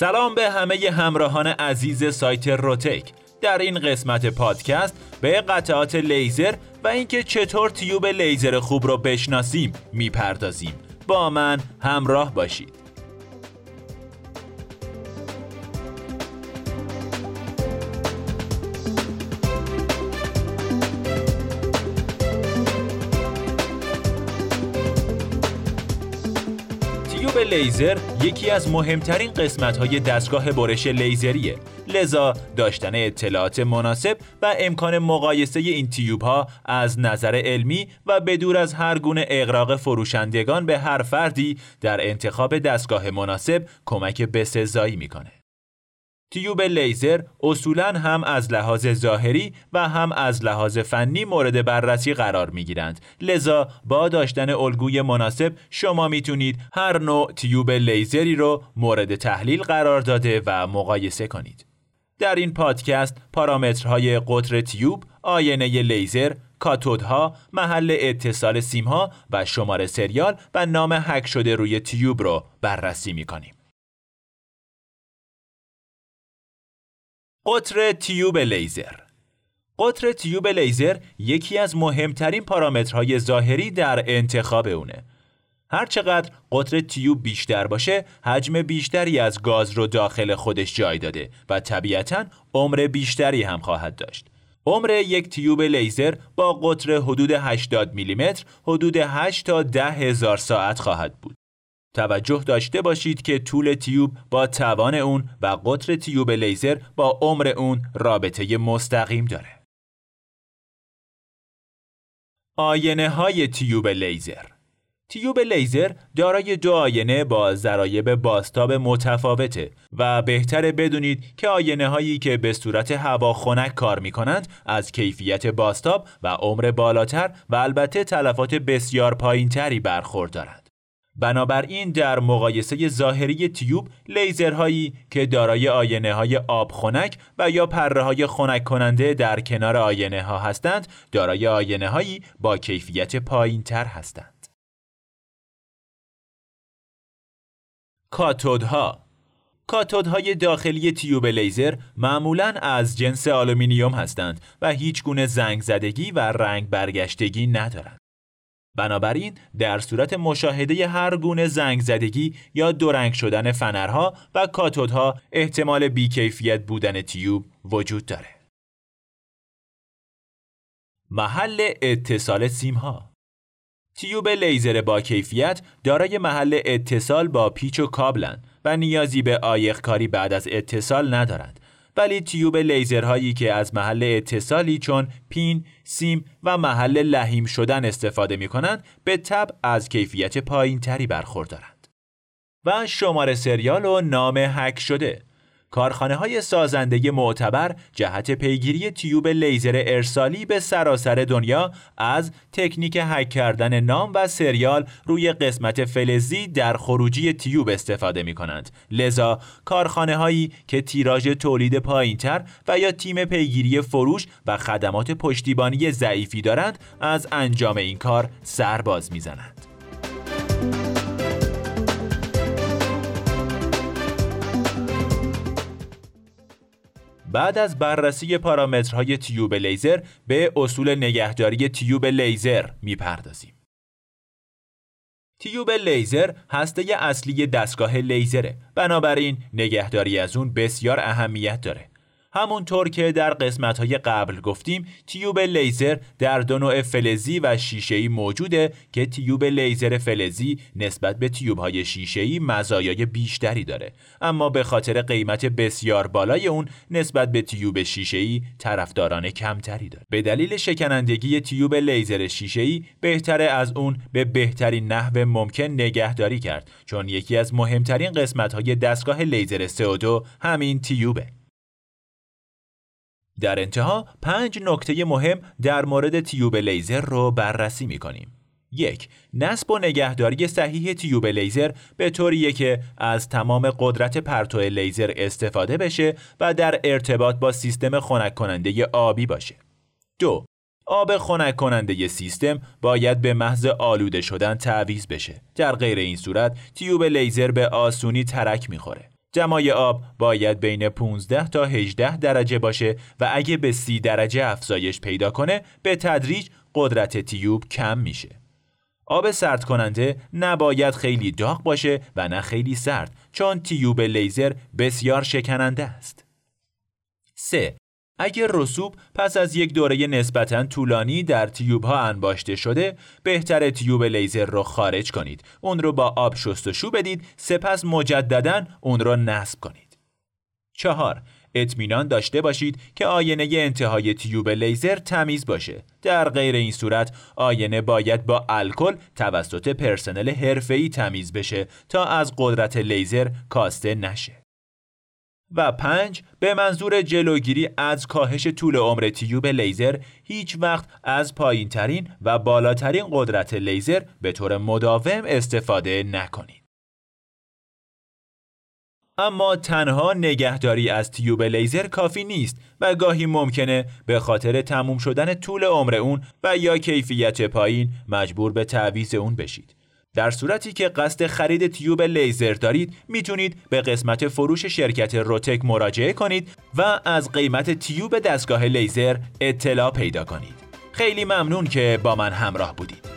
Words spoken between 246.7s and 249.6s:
فلزی و شیشه‌ای موجوده که تیوب